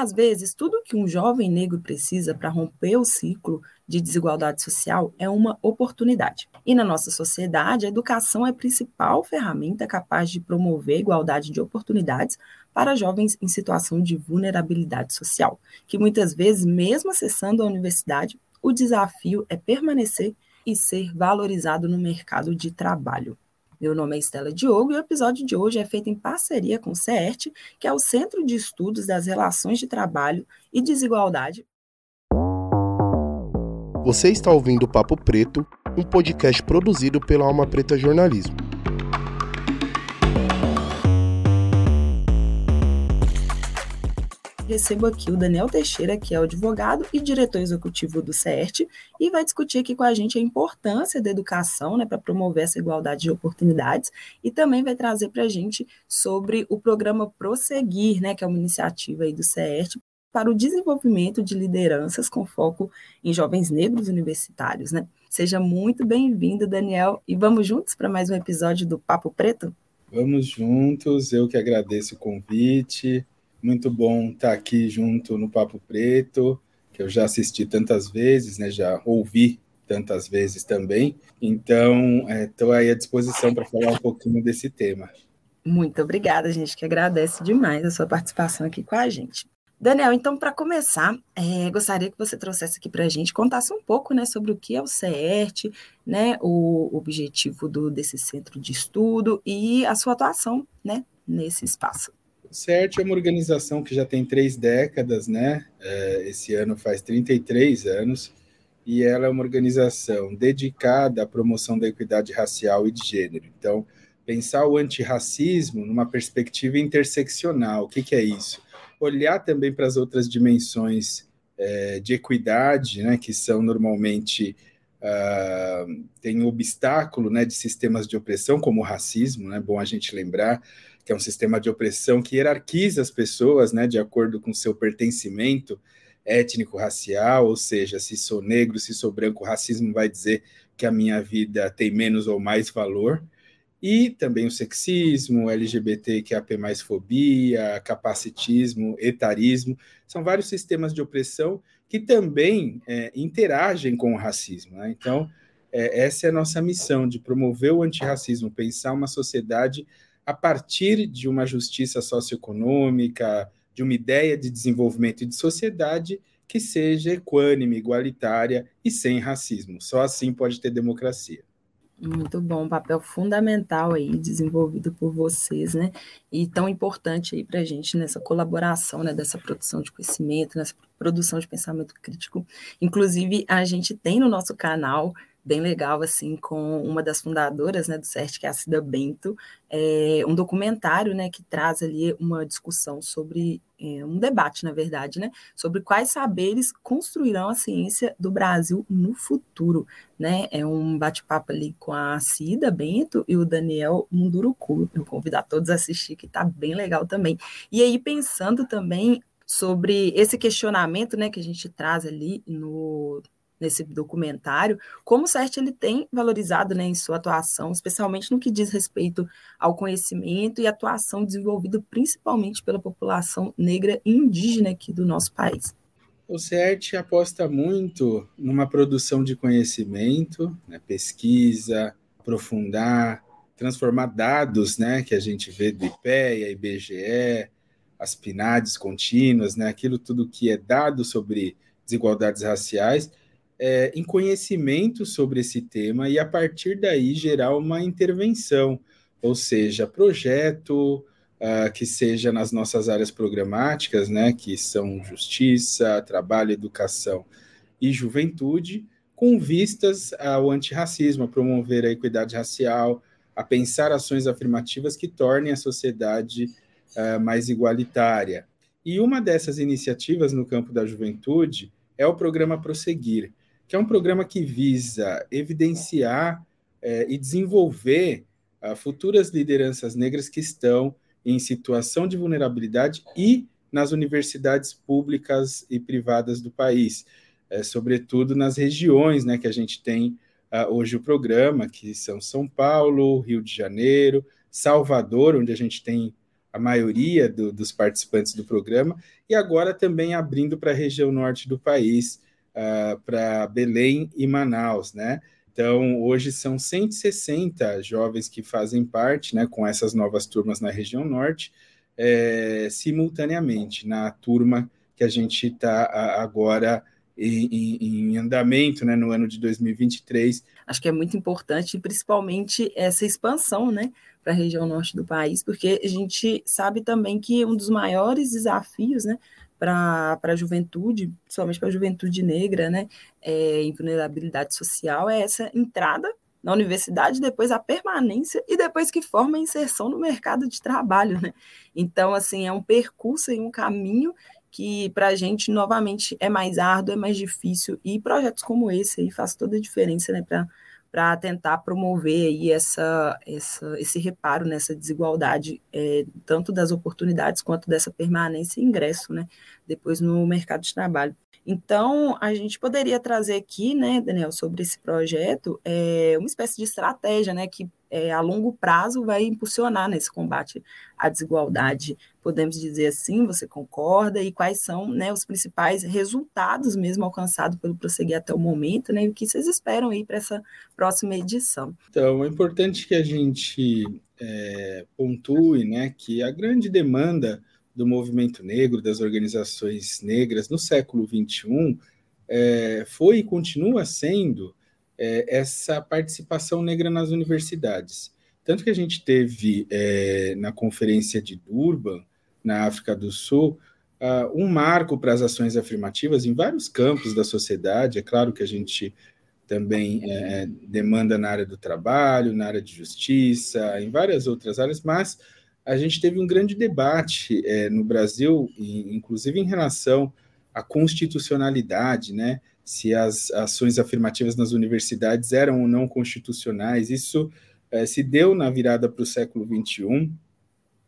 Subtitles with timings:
[0.00, 5.12] Às vezes, tudo que um jovem negro precisa para romper o ciclo de desigualdade social
[5.18, 6.48] é uma oportunidade.
[6.64, 11.60] E na nossa sociedade, a educação é a principal ferramenta capaz de promover igualdade de
[11.60, 12.38] oportunidades
[12.72, 18.72] para jovens em situação de vulnerabilidade social, que muitas vezes, mesmo acessando a universidade, o
[18.72, 20.32] desafio é permanecer
[20.64, 23.36] e ser valorizado no mercado de trabalho.
[23.80, 26.90] Meu nome é Estela Diogo e o episódio de hoje é feito em parceria com
[26.90, 27.46] o CERT,
[27.78, 31.64] que é o Centro de Estudos das Relações de Trabalho e Desigualdade.
[34.04, 35.64] Você está ouvindo o Papo Preto,
[35.96, 38.56] um podcast produzido pela Alma Preta Jornalismo.
[44.68, 48.86] Recebo aqui o Daniel Teixeira, que é o advogado e diretor executivo do CERT,
[49.18, 52.78] e vai discutir aqui com a gente a importância da educação né, para promover essa
[52.78, 54.12] igualdade de oportunidades
[54.44, 58.58] e também vai trazer para a gente sobre o programa Prosseguir, né, que é uma
[58.58, 59.96] iniciativa aí do CERT
[60.30, 62.90] para o desenvolvimento de lideranças com foco
[63.24, 64.92] em jovens negros universitários.
[64.92, 65.08] Né?
[65.30, 69.74] Seja muito bem-vindo, Daniel, e vamos juntos para mais um episódio do Papo Preto?
[70.12, 73.24] Vamos juntos, eu que agradeço o convite.
[73.62, 76.60] Muito bom estar aqui junto no Papo Preto,
[76.92, 78.70] que eu já assisti tantas vezes, né?
[78.70, 81.16] Já ouvi tantas vezes também.
[81.40, 85.10] Então, estou é, aí à disposição para falar um pouquinho desse tema.
[85.64, 89.46] Muito obrigada, gente, que agradece demais a sua participação aqui com a gente.
[89.80, 93.80] Daniel, então, para começar, é, gostaria que você trouxesse aqui para a gente, contasse um
[93.80, 95.66] pouco né, sobre o que é o CERT,
[96.04, 102.12] né, o objetivo do, desse centro de estudo e a sua atuação né, nesse espaço.
[102.50, 105.66] O CERT é uma organização que já tem três décadas, né?
[105.80, 108.32] É, esse ano faz 33 anos,
[108.86, 113.44] e ela é uma organização dedicada à promoção da equidade racial e de gênero.
[113.58, 113.86] Então,
[114.24, 118.62] pensar o antirracismo numa perspectiva interseccional, o que, que é isso?
[118.98, 124.56] Olhar também para as outras dimensões é, de equidade, né, que são normalmente
[125.02, 130.14] uh, tem obstáculo né, de sistemas de opressão, como o racismo, né, bom a gente
[130.14, 130.62] lembrar,
[131.08, 134.74] que é um sistema de opressão que hierarquiza as pessoas, né, de acordo com seu
[134.74, 135.80] pertencimento
[136.22, 140.42] étnico-racial, ou seja, se sou negro, se sou branco, o racismo vai dizer
[140.76, 143.24] que a minha vida tem menos ou mais valor.
[143.80, 151.00] E também o sexismo, LGBT, que é a fobia, capacitismo, etarismo, são vários sistemas de
[151.00, 154.76] opressão que também é, interagem com o racismo.
[154.76, 154.90] Né?
[154.90, 155.26] Então,
[155.72, 159.86] é, essa é a nossa missão, de promover o antirracismo, pensar uma sociedade
[160.28, 167.14] a partir de uma justiça socioeconômica, de uma ideia de desenvolvimento de sociedade que seja
[167.14, 169.80] equânime, igualitária e sem racismo.
[169.80, 171.42] Só assim pode ter democracia.
[171.98, 175.90] Muito bom, papel fundamental aí desenvolvido por vocês, né?
[176.30, 179.14] E tão importante aí para a gente nessa colaboração, né?
[179.14, 182.46] Dessa produção de conhecimento, nessa produção de pensamento crítico.
[182.82, 185.14] Inclusive, a gente tem no nosso canal
[185.48, 189.34] bem legal, assim, com uma das fundadoras, né, do CERT, que é a Cida Bento,
[189.70, 195.18] é, um documentário, né, que traz ali uma discussão sobre, é, um debate, na verdade,
[195.18, 199.86] né, sobre quais saberes construirão a ciência do Brasil no futuro,
[200.18, 205.38] né, é um bate-papo ali com a Cida Bento e o Daniel Munduruku, eu convido
[205.38, 207.38] a todos a assistir, que está bem legal também.
[207.72, 213.22] E aí, pensando também sobre esse questionamento, né, que a gente traz ali no
[213.60, 218.50] nesse documentário, como o CERT ele tem valorizado né, em sua atuação, especialmente no que
[218.50, 225.04] diz respeito ao conhecimento e atuação desenvolvida principalmente pela população negra e indígena aqui do
[225.04, 225.74] nosso país.
[226.28, 233.24] O CERT aposta muito numa produção de conhecimento, né, pesquisa, aprofundar,
[233.56, 237.50] transformar dados né, que a gente vê do IPEA, IBGE,
[237.98, 243.10] as PNADs contínuas, né, aquilo tudo que é dado sobre desigualdades raciais,
[243.58, 248.78] é, em conhecimento sobre esse tema e, a partir daí, gerar uma intervenção,
[249.20, 251.04] ou seja, projeto
[251.40, 257.24] uh, que seja nas nossas áreas programáticas, né, que são justiça, trabalho, educação
[257.80, 263.02] e juventude, com vistas ao antirracismo, a promover a equidade racial,
[263.34, 266.46] a pensar ações afirmativas que tornem a sociedade
[266.96, 268.46] uh, mais igualitária.
[268.84, 273.32] E uma dessas iniciativas no campo da juventude é o programa Prosseguir,
[273.68, 276.42] que é um programa que visa evidenciar
[276.80, 278.24] é, e desenvolver
[278.62, 280.94] uh, futuras lideranças negras que estão
[281.24, 287.04] em situação de vulnerabilidade e nas universidades públicas e privadas do país,
[287.50, 290.18] é, sobretudo nas regiões né, que a gente tem
[290.50, 295.84] uh, hoje o programa, que são São Paulo, Rio de Janeiro, Salvador, onde a gente
[295.84, 296.14] tem
[296.50, 298.96] a maioria do, dos participantes do programa,
[299.28, 302.20] e agora também abrindo para a região norte do país,
[302.58, 305.20] uh, para Belém e Manaus, né?
[305.52, 311.04] Então, hoje são 160 jovens que fazem parte, né, com essas novas turmas na região
[311.04, 311.52] norte,
[311.96, 315.84] é, simultaneamente, na turma que a gente está
[316.22, 316.84] agora
[317.16, 320.44] em, em, andamento né, no ano de 2023.
[320.64, 325.42] Acho que é muito importante, principalmente essa expansão né, para a região norte do país,
[325.42, 329.18] porque a gente sabe também que um dos maiores desafios né,
[329.58, 332.88] para a juventude, principalmente para a juventude negra, né,
[333.22, 336.08] é, em vulnerabilidade social, é essa entrada
[336.42, 341.20] na universidade, depois a permanência e depois que forma a inserção no mercado de trabalho,
[341.20, 341.34] né?
[341.74, 344.14] Então, assim, é um percurso e um caminho
[344.50, 349.00] que para a gente, novamente, é mais árduo, é mais difícil, e projetos como esse
[349.00, 350.46] aí faz toda a diferença, né, para
[351.16, 357.90] tentar promover aí essa, essa, esse reparo nessa desigualdade, é, tanto das oportunidades quanto dessa
[357.90, 359.26] permanência e ingresso, né,
[359.66, 361.14] depois no mercado de trabalho.
[361.46, 366.64] Então, a gente poderia trazer aqui, né, Daniel, sobre esse projeto, é, uma espécie de
[366.64, 370.62] estratégia, né, que é, a longo prazo vai impulsionar nesse combate
[370.96, 371.96] à desigualdade.
[372.22, 374.22] Podemos dizer assim, você concorda?
[374.22, 379.04] E quais são né, os principais resultados mesmo alcançados pelo Prosseguir até o momento, né?
[379.04, 380.42] E o que vocês esperam aí para essa
[380.76, 381.74] próxima edição?
[381.88, 383.84] Então, é importante que a gente
[384.20, 387.42] é, pontue né, que a grande demanda
[387.74, 391.78] do movimento negro, das organizações negras no século XXI,
[392.28, 394.54] é, foi e continua sendo
[394.98, 398.12] é, essa participação negra nas universidades.
[398.44, 402.02] Tanto que a gente teve é, na conferência de Durban,
[402.42, 403.58] na África do Sul,
[404.00, 407.98] uh, um marco para as ações afirmativas em vários campos da sociedade.
[407.98, 408.94] É claro que a gente
[409.46, 414.82] também é, demanda na área do trabalho, na área de justiça, em várias outras áreas,
[414.82, 415.18] mas
[415.64, 420.12] a gente teve um grande debate é, no Brasil, inclusive em relação
[420.54, 422.40] à constitucionalidade, né?
[422.68, 426.90] Se as ações afirmativas nas universidades eram ou não constitucionais.
[426.90, 427.30] Isso
[427.70, 430.12] é, se deu na virada para o século XXI,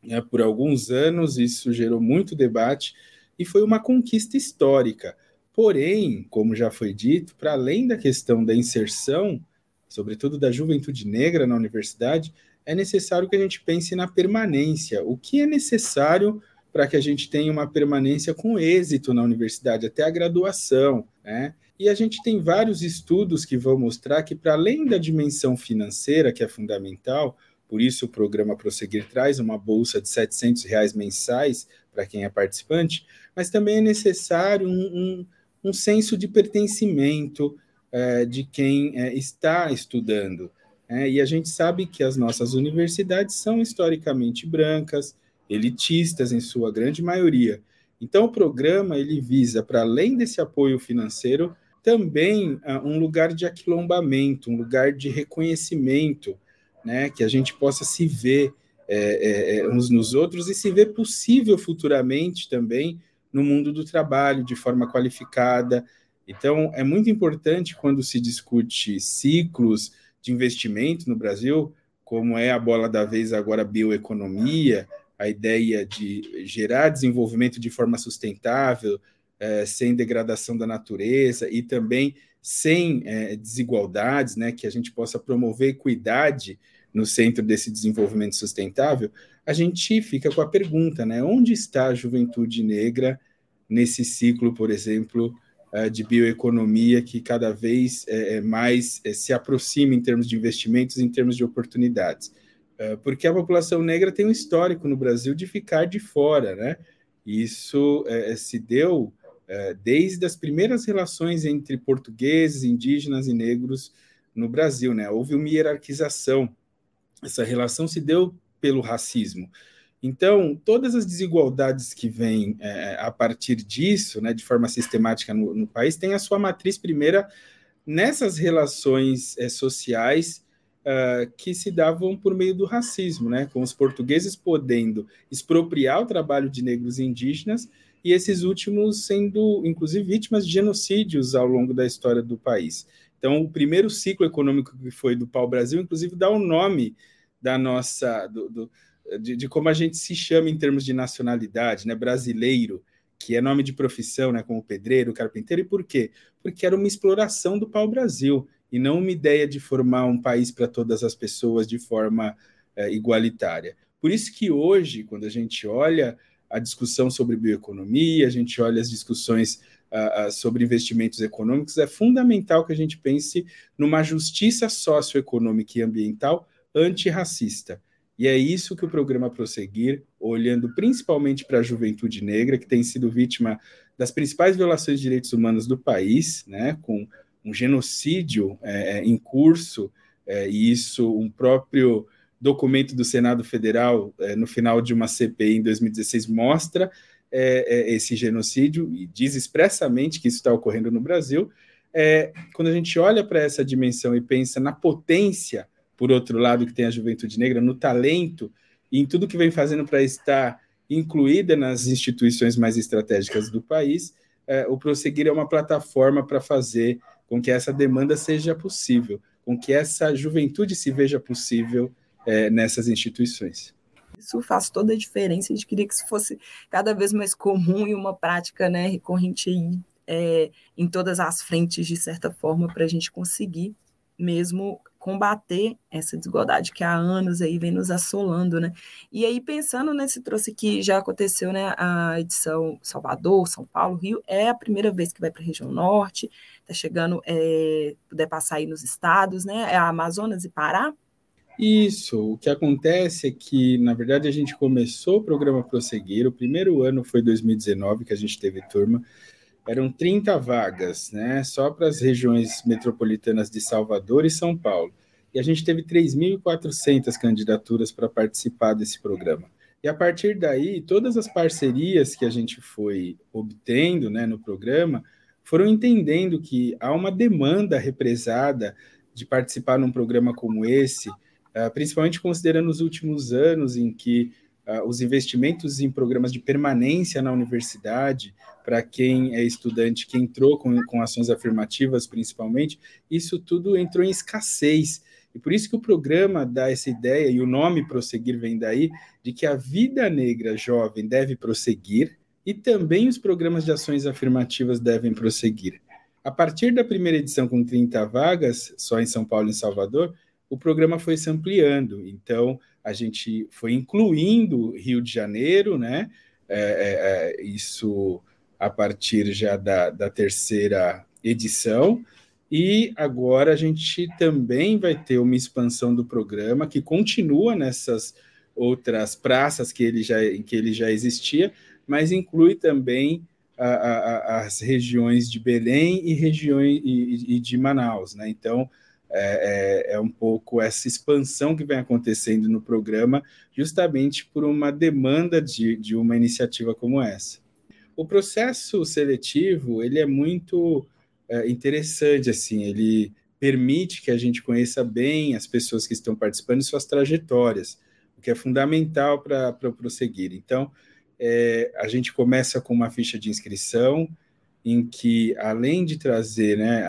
[0.02, 2.94] né, por alguns anos, isso gerou muito debate
[3.38, 5.16] e foi uma conquista histórica.
[5.54, 9.42] Porém, como já foi dito, para além da questão da inserção,
[9.88, 12.30] sobretudo da juventude negra na universidade,
[12.66, 15.02] é necessário que a gente pense na permanência.
[15.02, 19.86] O que é necessário para que a gente tenha uma permanência com êxito na universidade,
[19.86, 21.54] até a graduação, né?
[21.80, 26.30] E a gente tem vários estudos que vão mostrar que, para além da dimensão financeira,
[26.30, 31.66] que é fundamental, por isso o programa Prosseguir traz uma bolsa de 700 reais mensais
[31.90, 35.24] para quem é participante, mas também é necessário um,
[35.64, 37.56] um, um senso de pertencimento
[37.90, 40.50] é, de quem é, está estudando.
[40.86, 45.16] É, e a gente sabe que as nossas universidades são historicamente brancas,
[45.48, 47.62] elitistas em sua grande maioria.
[47.98, 53.46] Então, o programa ele visa, para além desse apoio financeiro, também uh, um lugar de
[53.46, 56.38] aquilombamento, um lugar de reconhecimento,
[56.84, 58.52] né, que a gente possa se ver
[58.88, 62.98] é, é, é, uns nos outros e se ver possível futuramente também
[63.32, 65.84] no mundo do trabalho de forma qualificada.
[66.26, 71.72] Então, é muito importante quando se discute ciclos de investimento no Brasil,
[72.04, 77.96] como é a bola da vez agora bioeconomia, a ideia de gerar desenvolvimento de forma
[77.96, 79.00] sustentável,
[79.40, 85.18] é, sem degradação da natureza e também sem é, desigualdades, né, que a gente possa
[85.18, 86.58] promover equidade
[86.92, 89.10] no centro desse desenvolvimento sustentável,
[89.46, 93.18] a gente fica com a pergunta, né, onde está a juventude negra
[93.68, 95.34] nesse ciclo, por exemplo,
[95.72, 100.98] é, de bioeconomia que cada vez é, é mais se aproxima em termos de investimentos,
[100.98, 102.32] em termos de oportunidades.
[103.04, 106.78] Porque a população negra tem um histórico no Brasil de ficar de fora, né?
[107.26, 108.06] Isso
[108.38, 109.12] se deu
[109.82, 113.92] desde as primeiras relações entre portugueses, indígenas e negros
[114.34, 115.10] no Brasil, né?
[115.10, 116.54] Houve uma hierarquização.
[117.22, 119.50] Essa relação se deu pelo racismo.
[120.02, 125.54] Então, todas as desigualdades que vêm é, a partir disso, né, de forma sistemática no,
[125.54, 127.28] no, país, têm a sua matriz primeira
[127.86, 130.44] nessas relações é, sociais
[130.80, 136.06] uh, que se davam por meio do racismo, né, com os portugueses podendo expropriar o
[136.06, 137.68] trabalho de negros e indígenas
[138.02, 142.86] e esses últimos sendo, inclusive, vítimas de genocídios ao longo da história do país.
[143.18, 146.96] Então, o primeiro ciclo econômico que foi do pau-brasil, inclusive, dá o nome
[147.40, 148.26] da nossa...
[148.26, 148.70] Do, do,
[149.20, 151.94] de, de, como a gente se chama em termos de nacionalidade, né?
[151.94, 152.82] Brasileiro,
[153.18, 154.42] que é nome de profissão, né?
[154.42, 155.62] Como pedreiro, carpinteiro.
[155.62, 156.10] E por quê?
[156.42, 160.68] Porque era uma exploração do pau-brasil e não uma ideia de formar um país para
[160.68, 162.36] todas as pessoas de forma
[162.76, 163.76] é, igualitária.
[164.00, 166.16] Por isso que hoje, quando a gente olha
[166.50, 172.66] a discussão sobre bioeconomia, a gente olha as discussões uh, sobre investimentos econômicos, é fundamental
[172.66, 173.46] que a gente pense
[173.78, 177.80] numa justiça socioeconômica e ambiental antirracista.
[178.18, 182.82] E é isso que o programa Prosseguir, olhando principalmente para a juventude negra, que tem
[182.82, 183.58] sido vítima
[183.96, 187.08] das principais violações de direitos humanos do país, né, com
[187.42, 189.90] um genocídio é, é em curso,
[190.26, 192.06] é, e isso um próprio
[192.40, 196.90] documento do Senado Federal, é, no final de uma CPI em 2016, mostra
[197.30, 201.50] é, é, esse genocídio e diz expressamente que isso está ocorrendo no Brasil.
[201.92, 206.66] É, quando a gente olha para essa dimensão e pensa na potência, por outro lado,
[206.66, 208.50] que tem a juventude negra, no talento
[208.90, 214.14] e em tudo que vem fazendo para estar incluída nas instituições mais estratégicas do país,
[214.46, 219.56] é, o Prosseguir é uma plataforma para fazer com que essa demanda seja possível, com
[219.56, 221.92] que essa juventude se veja possível
[222.26, 223.74] é, nessas instituições.
[224.18, 225.52] Isso faz toda a diferença.
[225.52, 229.48] A gente queria que isso fosse cada vez mais comum e uma prática né, recorrente
[229.48, 233.74] aí, é, em todas as frentes, de certa forma, para a gente conseguir
[234.18, 238.70] mesmo combater essa desigualdade que há anos aí vem nos assolando, né?
[239.10, 244.22] E aí pensando nesse trouxe que já aconteceu, né, a edição Salvador, São Paulo, Rio,
[244.26, 248.56] é a primeira vez que vai para a região norte, está chegando, é, puder passar
[248.56, 249.72] aí nos estados, né?
[249.72, 250.92] É Amazonas e Pará,
[251.60, 256.32] isso, o que acontece é que, na verdade, a gente começou o programa Prosseguir, o
[256.32, 259.02] primeiro ano foi 2019 que a gente teve turma,
[259.68, 264.92] eram 30 vagas, né, só para as regiões metropolitanas de Salvador e São Paulo.
[265.32, 269.48] E a gente teve 3.400 candidaturas para participar desse programa.
[269.82, 275.04] E a partir daí, todas as parcerias que a gente foi obtendo né, no programa
[275.44, 278.74] foram entendendo que há uma demanda represada
[279.14, 281.10] de participar num programa como esse,
[281.74, 284.32] principalmente considerando os últimos anos em que
[284.66, 290.58] uh, os investimentos em programas de permanência na universidade, para quem é estudante, que entrou
[290.58, 292.78] com, com ações afirmativas principalmente,
[293.10, 295.02] isso tudo entrou em escassez.
[295.34, 298.90] E por isso que o programa dá essa ideia, e o nome Prosseguir vem daí,
[299.22, 304.80] de que a vida negra jovem deve prosseguir e também os programas de ações afirmativas
[304.80, 305.80] devem prosseguir.
[306.24, 310.14] A partir da primeira edição, com 30 vagas, só em São Paulo e Salvador,
[310.50, 312.04] o programa foi se ampliando.
[312.06, 316.10] Então, a gente foi incluindo Rio de Janeiro, né?
[316.48, 318.20] É, é, é, isso
[318.58, 322.04] a partir já da, da terceira edição.
[322.50, 328.12] E agora a gente também vai ter uma expansão do programa que continua nessas
[328.56, 331.52] outras praças que ele já, em que ele já existia,
[331.86, 333.22] mas inclui também
[333.56, 338.28] a, a, as regiões de Belém e regiões e, e de Manaus, né?
[338.28, 338.68] Então
[339.12, 344.70] é, é, é, um pouco essa expansão que vem acontecendo no programa, justamente por uma
[344.70, 347.38] demanda de, de uma iniciativa como essa.
[347.96, 350.86] O processo seletivo ele é muito
[351.28, 356.60] é, interessante, assim, ele permite que a gente conheça bem as pessoas que estão participando
[356.60, 357.78] e suas trajetórias,
[358.16, 360.32] o que é fundamental para prosseguir.
[360.32, 360.70] Então,
[361.18, 364.08] é, a gente começa com uma ficha de inscrição,
[364.64, 366.84] em que, além de trazer né,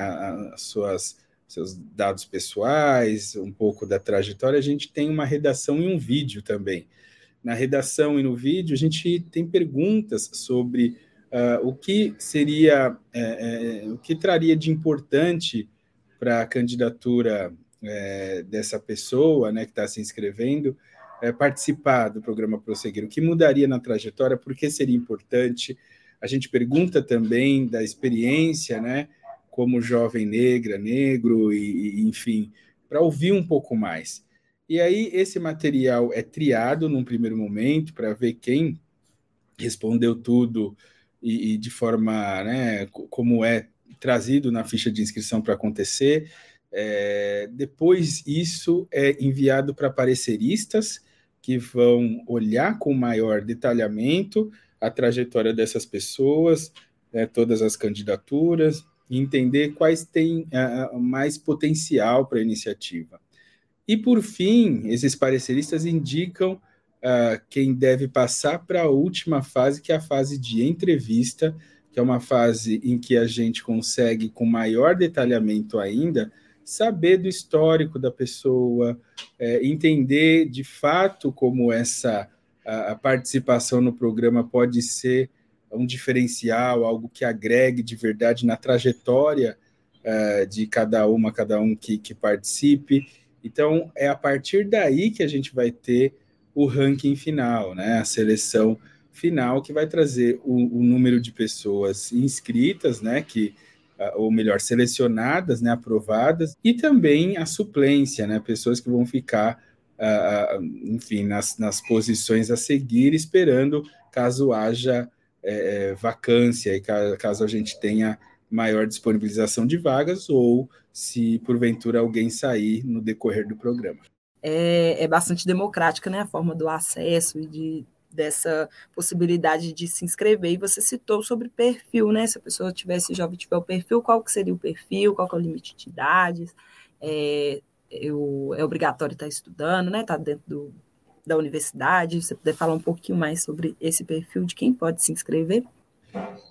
[0.53, 1.17] as suas
[1.51, 6.41] seus dados pessoais, um pouco da trajetória, a gente tem uma redação e um vídeo
[6.41, 6.87] também.
[7.43, 10.97] Na redação e no vídeo, a gente tem perguntas sobre
[11.31, 15.67] uh, o que seria, é, é, o que traria de importante
[16.19, 17.53] para a candidatura
[17.83, 20.77] é, dessa pessoa né, que está se inscrevendo
[21.21, 25.77] é, participar do programa Prosseguir, o que mudaria na trajetória, por que seria importante.
[26.21, 29.07] A gente pergunta também da experiência, né?
[29.51, 32.51] Como jovem negra, negro, e, e enfim,
[32.89, 34.25] para ouvir um pouco mais.
[34.67, 38.79] E aí esse material é triado num primeiro momento para ver quem
[39.59, 40.75] respondeu tudo
[41.21, 43.67] e, e de forma, né, como é
[43.99, 46.31] trazido na ficha de inscrição para acontecer.
[46.71, 51.01] É, depois isso é enviado para pareceristas
[51.41, 56.71] que vão olhar com maior detalhamento a trajetória dessas pessoas,
[57.11, 58.85] né, todas as candidaturas,
[59.19, 63.19] entender quais têm uh, mais potencial para a iniciativa.
[63.87, 69.91] E, por fim, esses pareceristas indicam uh, quem deve passar para a última fase, que
[69.91, 71.55] é a fase de entrevista,
[71.91, 76.31] que é uma fase em que a gente consegue, com maior detalhamento ainda,
[76.63, 78.97] saber do histórico da pessoa,
[79.37, 82.29] é, entender de fato como essa
[82.65, 85.29] a, a participação no programa pode ser
[85.71, 89.57] um diferencial, algo que agregue de verdade na trajetória
[90.03, 93.07] uh, de cada uma, cada um que, que participe.
[93.43, 96.13] Então, é a partir daí que a gente vai ter
[96.53, 97.99] o ranking final, né?
[97.99, 98.77] A seleção
[99.11, 103.21] final que vai trazer o, o número de pessoas inscritas, né?
[103.21, 103.55] Que
[104.15, 109.61] ou melhor, selecionadas, né, aprovadas, e também a suplência, né, pessoas que vão ficar,
[109.99, 115.09] uh, enfim, nas, nas posições a seguir, esperando caso haja
[115.43, 118.17] é, vacância e caso a gente tenha
[118.49, 123.99] maior disponibilização de vagas ou se porventura alguém sair no decorrer do programa.
[124.43, 130.03] É, é bastante democrática né, a forma do acesso e de, dessa possibilidade de se
[130.03, 130.51] inscrever.
[130.51, 132.27] E você citou sobre perfil, né?
[132.27, 135.35] Se a pessoa tivesse, jovem tiver o perfil, qual que seria o perfil, qual que
[135.35, 136.53] é o limite de idades,
[136.99, 140.01] é, eu, é obrigatório estar estudando, né?
[140.01, 140.73] Estar tá dentro do,
[141.25, 142.21] da universidade.
[142.21, 145.63] Você puder falar um pouquinho mais sobre esse perfil de quem pode se inscrever.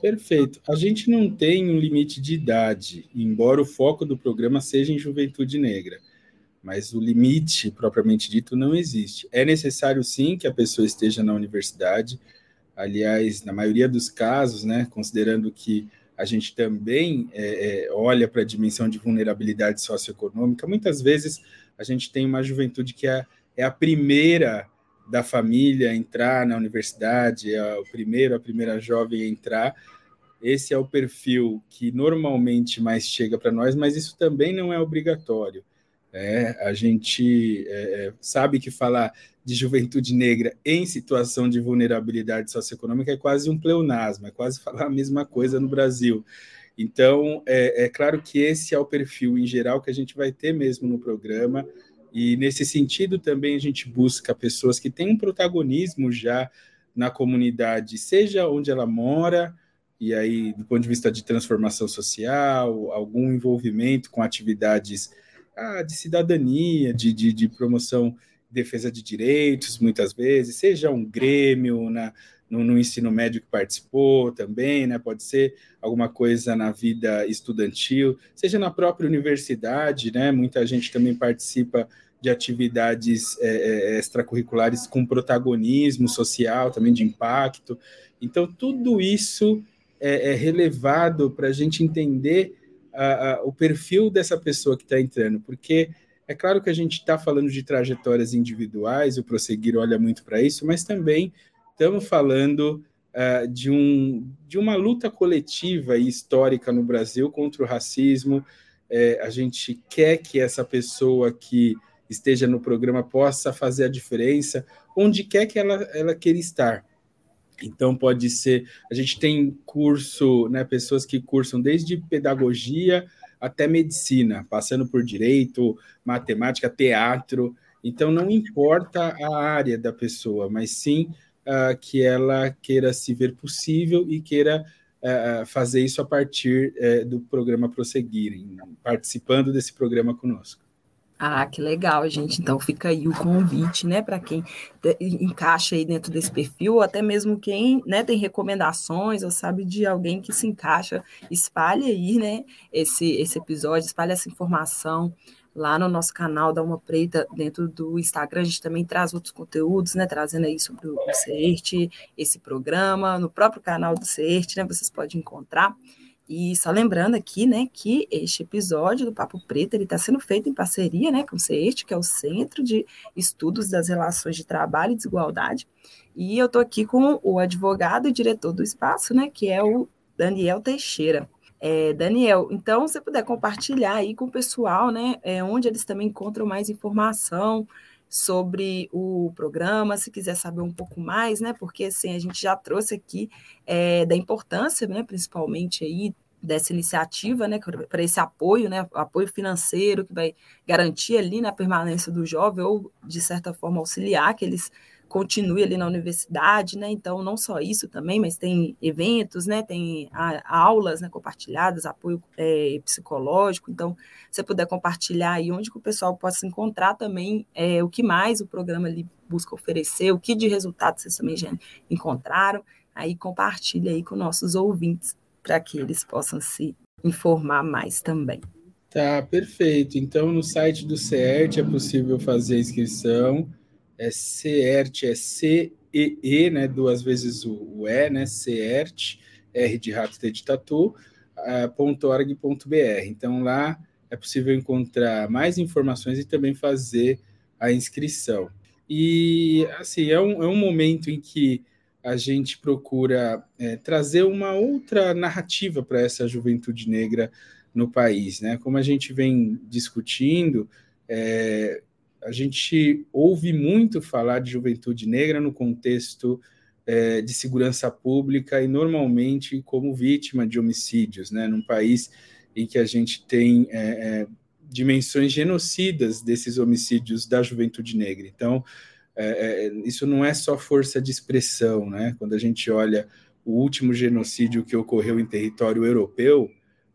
[0.00, 0.60] Perfeito.
[0.68, 4.98] A gente não tem um limite de idade, embora o foco do programa seja em
[4.98, 5.98] juventude negra,
[6.62, 9.28] mas o limite propriamente dito não existe.
[9.30, 12.18] É necessário sim que a pessoa esteja na universidade.
[12.74, 15.86] Aliás, na maioria dos casos, né, considerando que
[16.16, 21.42] a gente também é, é, olha para a dimensão de vulnerabilidade socioeconômica, muitas vezes
[21.78, 23.24] a gente tem uma juventude que é,
[23.60, 24.66] é a primeira
[25.10, 29.74] da família entrar na universidade, é o primeiro, a primeira jovem a entrar.
[30.42, 34.80] Esse é o perfil que normalmente mais chega para nós, mas isso também não é
[34.80, 35.62] obrigatório.
[36.12, 39.12] É, a gente é, é, sabe que falar
[39.44, 44.86] de juventude negra em situação de vulnerabilidade socioeconômica é quase um pleonasmo, é quase falar
[44.86, 46.24] a mesma coisa no Brasil.
[46.78, 50.32] Então, é, é claro que esse é o perfil em geral que a gente vai
[50.32, 51.66] ter mesmo no programa.
[52.12, 56.50] E nesse sentido também a gente busca pessoas que têm um protagonismo já
[56.94, 59.54] na comunidade, seja onde ela mora,
[60.00, 65.10] e aí do ponto de vista de transformação social, algum envolvimento com atividades
[65.56, 68.16] ah, de cidadania, de, de, de promoção
[68.50, 72.12] defesa de direitos, muitas vezes, seja um grêmio na,
[72.50, 74.98] no, no, ensino médio que participou também, né?
[74.98, 80.32] Pode ser alguma coisa na vida estudantil, seja na própria universidade, né?
[80.32, 81.88] Muita gente também participa
[82.20, 87.78] de atividades é, é, extracurriculares com protagonismo social, também de impacto.
[88.20, 89.62] Então, tudo isso
[89.98, 92.54] é, é relevado para a gente entender
[92.92, 95.90] a, a, o perfil dessa pessoa que está entrando, porque
[96.30, 100.40] é claro que a gente está falando de trajetórias individuais, o Prosseguir olha muito para
[100.40, 101.32] isso, mas também
[101.80, 107.66] estamos falando uh, de, um, de uma luta coletiva e histórica no Brasil contra o
[107.66, 108.44] racismo.
[108.90, 111.74] É, a gente quer que essa pessoa que
[112.10, 116.84] esteja no programa possa fazer a diferença onde quer que ela, ela queira estar.
[117.62, 118.68] Então, pode ser.
[118.92, 123.06] A gente tem curso, né, pessoas que cursam desde pedagogia
[123.40, 127.56] até medicina, passando por direito, matemática, teatro.
[127.82, 131.10] Então, não importa a área da pessoa, mas sim
[131.46, 134.64] uh, que ela queira se ver possível e queira
[135.02, 138.32] uh, fazer isso a partir uh, do programa Prosseguir,
[138.82, 140.70] participando desse programa conosco.
[141.22, 142.40] Ah, que legal, gente.
[142.40, 144.42] Então fica aí o convite, né, para quem
[144.98, 149.84] encaixa aí dentro desse perfil, ou até mesmo quem, né, tem recomendações ou sabe de
[149.84, 155.14] alguém que se encaixa, espalhe aí, né, esse esse episódio, espalhe essa informação
[155.54, 159.32] lá no nosso canal da Uma Preta, dentro do Instagram, a gente também traz outros
[159.32, 164.64] conteúdos, né, trazendo aí sobre o CERT, esse programa, no próprio canal do CERT, né,
[164.64, 165.76] vocês podem encontrar.
[166.32, 170.48] E só lembrando aqui, né, que este episódio do Papo Preto ele está sendo feito
[170.48, 172.86] em parceria, né, com o CEST, que é o Centro de
[173.16, 175.66] Estudos das Relações de Trabalho e Desigualdade.
[176.14, 179.88] E eu estou aqui com o advogado e diretor do espaço, né, que é o
[180.16, 181.28] Daniel Teixeira.
[181.60, 186.08] É, Daniel, então, se puder compartilhar aí com o pessoal, né, é, onde eles também
[186.08, 187.68] encontram mais informação
[188.08, 192.56] sobre o programa, se quiser saber um pouco mais, né, porque assim, a gente já
[192.56, 193.28] trouxe aqui
[193.66, 200.06] é, da importância, né, principalmente aí dessa iniciativa, né, para esse apoio, né, apoio financeiro
[200.06, 200.34] que vai
[200.66, 204.70] garantir ali na permanência do jovem ou de certa forma auxiliar que eles
[205.10, 206.88] continue ali na universidade, né?
[206.88, 209.60] Então, não só isso também, mas tem eventos, né?
[209.60, 213.72] Tem a, aulas né, compartilhadas, apoio é, psicológico.
[213.72, 213.96] Então,
[214.30, 218.04] se você puder compartilhar aí onde que o pessoal possa encontrar também é, o que
[218.04, 221.52] mais o programa ali busca oferecer, o que de resultados vocês também já
[221.90, 222.62] encontraram,
[222.94, 228.40] aí compartilha aí com nossos ouvintes para que eles possam se informar mais também.
[228.88, 229.98] Tá, perfeito.
[229.98, 233.48] Então, no site do CERT é possível fazer a inscrição
[234.00, 239.20] é CERT, é C-E-E, né, duas vezes o, o E, né, CERT,
[239.52, 240.94] R de rato, T de tatu,
[241.36, 243.04] uh, .org.br.
[243.04, 243.78] Então, lá
[244.10, 247.20] é possível encontrar mais informações e também fazer
[247.58, 248.48] a inscrição.
[248.88, 251.62] E, assim, é um, é um momento em que
[252.02, 257.30] a gente procura é, trazer uma outra narrativa para essa juventude negra
[257.74, 258.40] no país.
[258.40, 258.56] Né?
[258.56, 260.66] Como a gente vem discutindo,
[261.06, 261.82] é,
[262.22, 266.40] a gente ouve muito falar de juventude negra no contexto
[266.86, 271.46] é, de segurança pública e normalmente como vítima de homicídios, né?
[271.46, 272.10] num país
[272.54, 274.26] em que a gente tem é, é,
[274.68, 278.26] dimensões genocidas desses homicídios da juventude negra.
[278.26, 278.64] Então,
[279.16, 282.14] é, é, isso não é só força de expressão, né?
[282.18, 283.08] Quando a gente olha
[283.44, 286.50] o último genocídio que ocorreu em território europeu,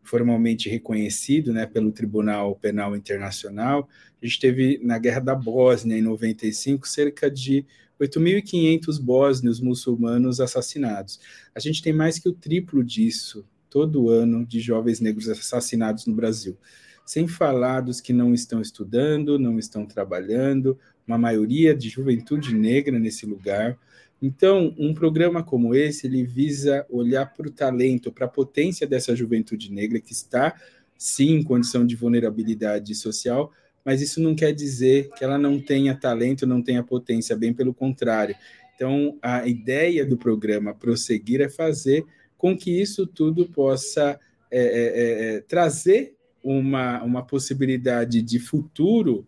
[0.06, 3.88] formalmente reconhecido né, pelo Tribunal Penal Internacional.
[4.22, 7.66] A gente teve na Guerra da Bósnia, em 95, cerca de
[8.00, 11.20] 8.500 bósnios muçulmanos assassinados.
[11.54, 16.14] A gente tem mais que o triplo disso todo ano de jovens negros assassinados no
[16.14, 16.56] Brasil.
[17.04, 22.98] Sem falar dos que não estão estudando, não estão trabalhando, uma maioria de juventude negra
[22.98, 23.78] nesse lugar.
[24.20, 29.14] Então, um programa como esse, ele visa olhar para o talento, para a potência dessa
[29.14, 30.54] juventude negra que está,
[30.96, 33.52] sim, em condição de vulnerabilidade social,
[33.84, 37.74] mas isso não quer dizer que ela não tenha talento, não tenha potência, bem pelo
[37.74, 38.34] contrário.
[38.74, 42.04] Então, a ideia do programa Prosseguir é fazer
[42.36, 44.18] com que isso tudo possa
[44.50, 49.26] é, é, é, é trazer uma, uma possibilidade de futuro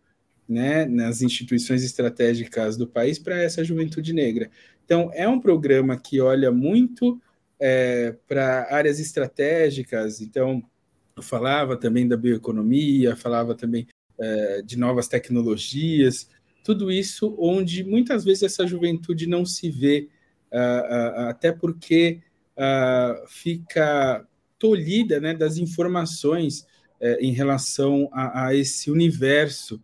[0.49, 4.51] né, nas instituições estratégicas do país para essa juventude negra.
[4.89, 7.21] Então, é um programa que olha muito
[7.61, 10.23] é, para áreas estratégicas.
[10.23, 10.65] Então,
[11.15, 13.87] eu falava também da bioeconomia, falava também
[14.19, 16.31] é, de novas tecnologias,
[16.65, 20.09] tudo isso onde muitas vezes essa juventude não se vê,
[20.51, 22.21] uh, uh, até porque
[22.57, 24.27] uh, fica
[24.59, 26.67] tolhida né, das informações
[27.01, 29.81] eh, em relação a, a, esse universo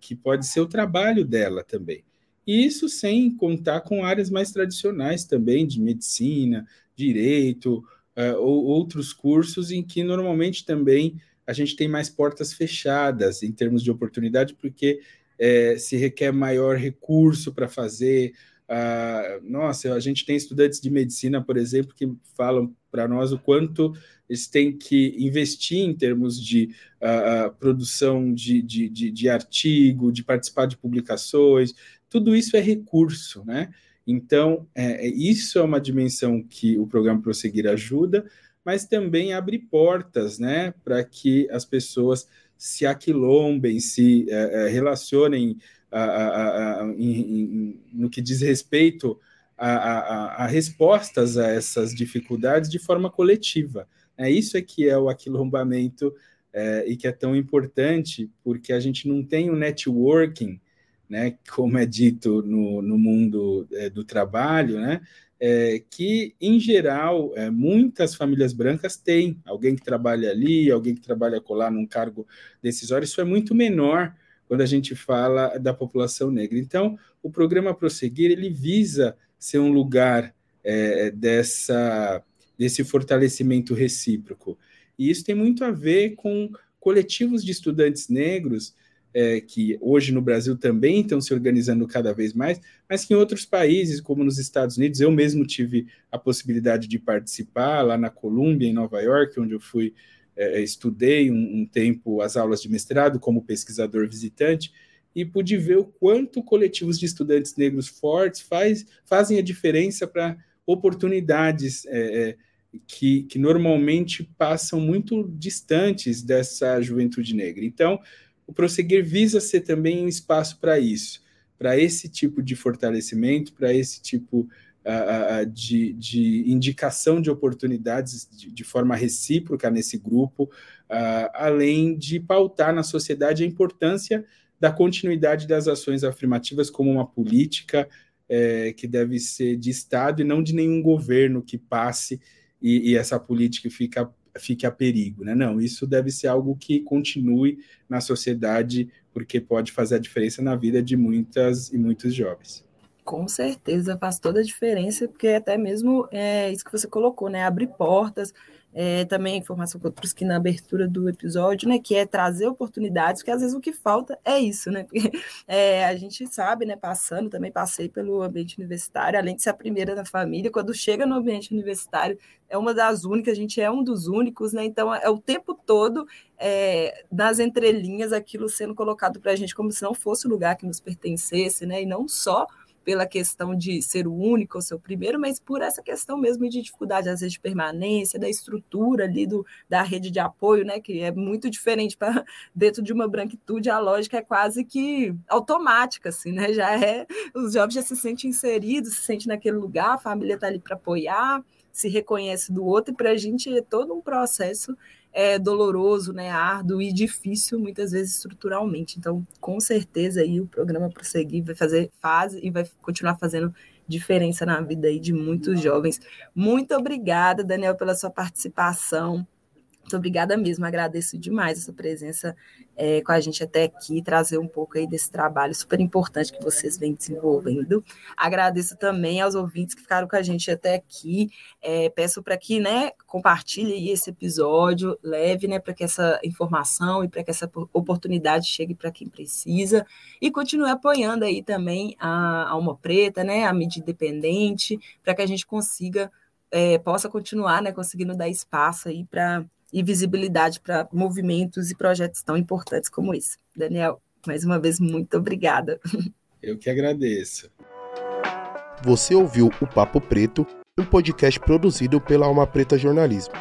[0.00, 2.02] que pode ser o trabalho dela também.
[2.48, 7.84] E isso sem contar com áreas mais tradicionais também, de medicina, direito,
[8.16, 13.52] uh, ou outros cursos em que normalmente também a gente tem mais portas fechadas em
[13.52, 15.00] termos de oportunidade, porque
[15.38, 18.32] é, se requer maior recurso para fazer.
[18.66, 23.38] Uh, nossa, a gente tem estudantes de medicina, por exemplo, que falam para nós o
[23.38, 23.94] quanto
[24.28, 30.22] eles têm que investir em termos de uh, produção de, de, de, de artigo, de
[30.22, 31.74] participar de publicações,
[32.08, 33.70] tudo isso é recurso, né?
[34.06, 38.24] Então, é, é, isso é uma dimensão que o programa Prosseguir ajuda,
[38.64, 45.58] mas também abre portas, né, para que as pessoas se aquilombem, se é, é relacionem
[45.90, 49.18] a, a, a, em, em, no que diz respeito
[49.58, 53.88] a, respostas a essas dificuldades de forma coletiva.
[54.16, 56.14] É isso é que é o aquilombamento
[56.52, 60.60] é, e que é tão importante, porque a gente não tem o um networking
[61.08, 65.00] né, como é dito no, no mundo é, do trabalho, né,
[65.40, 71.00] é, que, em geral, é, muitas famílias brancas têm alguém que trabalha ali, alguém que
[71.00, 72.26] trabalha colar num cargo
[72.62, 74.14] decisório, isso é muito menor
[74.46, 76.58] quando a gente fala da população negra.
[76.58, 82.22] Então, o programa Prosseguir, ele visa ser um lugar é, dessa,
[82.58, 84.58] desse fortalecimento recíproco.
[84.98, 88.74] E isso tem muito a ver com coletivos de estudantes negros
[89.12, 93.16] é, que hoje no Brasil também estão se organizando cada vez mais, mas que em
[93.16, 98.10] outros países, como nos Estados Unidos, eu mesmo tive a possibilidade de participar lá na
[98.10, 99.94] Colômbia, em Nova York, onde eu fui
[100.38, 104.72] é, estudei um, um, tempo as aulas de mestrado como pesquisador visitante
[105.12, 110.36] e pude ver o quanto coletivos de estudantes negros fortes faz, fazem a diferença para
[110.64, 112.36] oportunidades é, é,
[112.86, 117.64] que, que normalmente passam muito distantes dessa juventude negra.
[117.64, 117.98] Então,
[118.48, 121.22] o Prosseguir visa ser também um espaço para isso,
[121.58, 124.48] para esse tipo de fortalecimento, para esse tipo
[124.84, 132.18] uh, de, de, indicação de oportunidades de, de, forma recíproca nesse grupo, uh, além de
[132.18, 134.24] pautar na sociedade a importância
[134.58, 137.86] da continuidade das ações afirmativas como uma política
[138.28, 142.20] é, que deve ser de Estado e não de nenhum governo que passe
[142.60, 145.34] e, e essa política fica fique a perigo, né?
[145.34, 150.54] Não, isso deve ser algo que continue na sociedade, porque pode fazer a diferença na
[150.54, 152.64] vida de muitas e muitos jovens.
[153.04, 157.44] Com certeza faz toda a diferença, porque até mesmo é isso que você colocou, né?
[157.44, 158.32] Abrir portas,
[158.72, 162.46] é, também informação que eu trouxe aqui na abertura do episódio, né, que é trazer
[162.46, 165.10] oportunidades, porque às vezes o que falta é isso, né, porque
[165.48, 169.54] é, a gente sabe, né, passando, também passei pelo ambiente universitário, além de ser a
[169.54, 173.70] primeira da família, quando chega no ambiente universitário, é uma das únicas, a gente é
[173.70, 176.06] um dos únicos, né, então é o tempo todo
[176.38, 180.56] é, nas entrelinhas aquilo sendo colocado para a gente como se não fosse o lugar
[180.56, 182.46] que nos pertencesse, né, e não só
[182.88, 186.48] pela questão de ser o único ou ser o primeiro, mas por essa questão mesmo
[186.48, 190.80] de dificuldade, às vezes, de permanência, da estrutura ali do, da rede de apoio, né,
[190.80, 192.24] que é muito diferente para
[192.56, 196.50] dentro de uma branquitude, a lógica é quase que automática, assim, né?
[196.54, 200.46] Já é, os jovens já se sentem inseridos, se sentem naquele lugar, a família está
[200.46, 204.74] ali para apoiar, se reconhece do outro, e para a gente é todo um processo
[205.12, 208.98] é doloroso, né, árduo e difícil muitas vezes estruturalmente.
[208.98, 213.52] Então, com certeza aí o programa prosseguir vai fazer fase e vai continuar fazendo
[213.86, 215.98] diferença na vida aí de muitos jovens.
[216.34, 219.26] Muito obrigada, Daniel, pela sua participação.
[219.88, 222.36] Muito obrigada mesmo, agradeço demais essa presença
[222.76, 226.44] é, com a gente até aqui, trazer um pouco aí desse trabalho super importante que
[226.44, 227.82] vocês vêm desenvolvendo.
[228.14, 231.30] Agradeço também aos ouvintes que ficaram com a gente até aqui.
[231.62, 237.08] É, peço para que né, compartilhe esse episódio, leve né, para que essa informação e
[237.08, 239.86] para que essa oportunidade chegue para quem precisa
[240.20, 245.26] e continue apoiando aí também a Alma Preta, né, a mídia independente, para que a
[245.26, 246.12] gente consiga,
[246.50, 252.22] é, possa continuar né, conseguindo dar espaço aí para e visibilidade para movimentos e projetos
[252.22, 253.36] tão importantes como esse.
[253.56, 255.80] Daniel, mais uma vez, muito obrigada.
[256.42, 257.50] Eu que agradeço.
[258.84, 260.46] Você ouviu o Papo Preto,
[260.78, 263.34] um podcast produzido pela Alma Preta Jornalismo.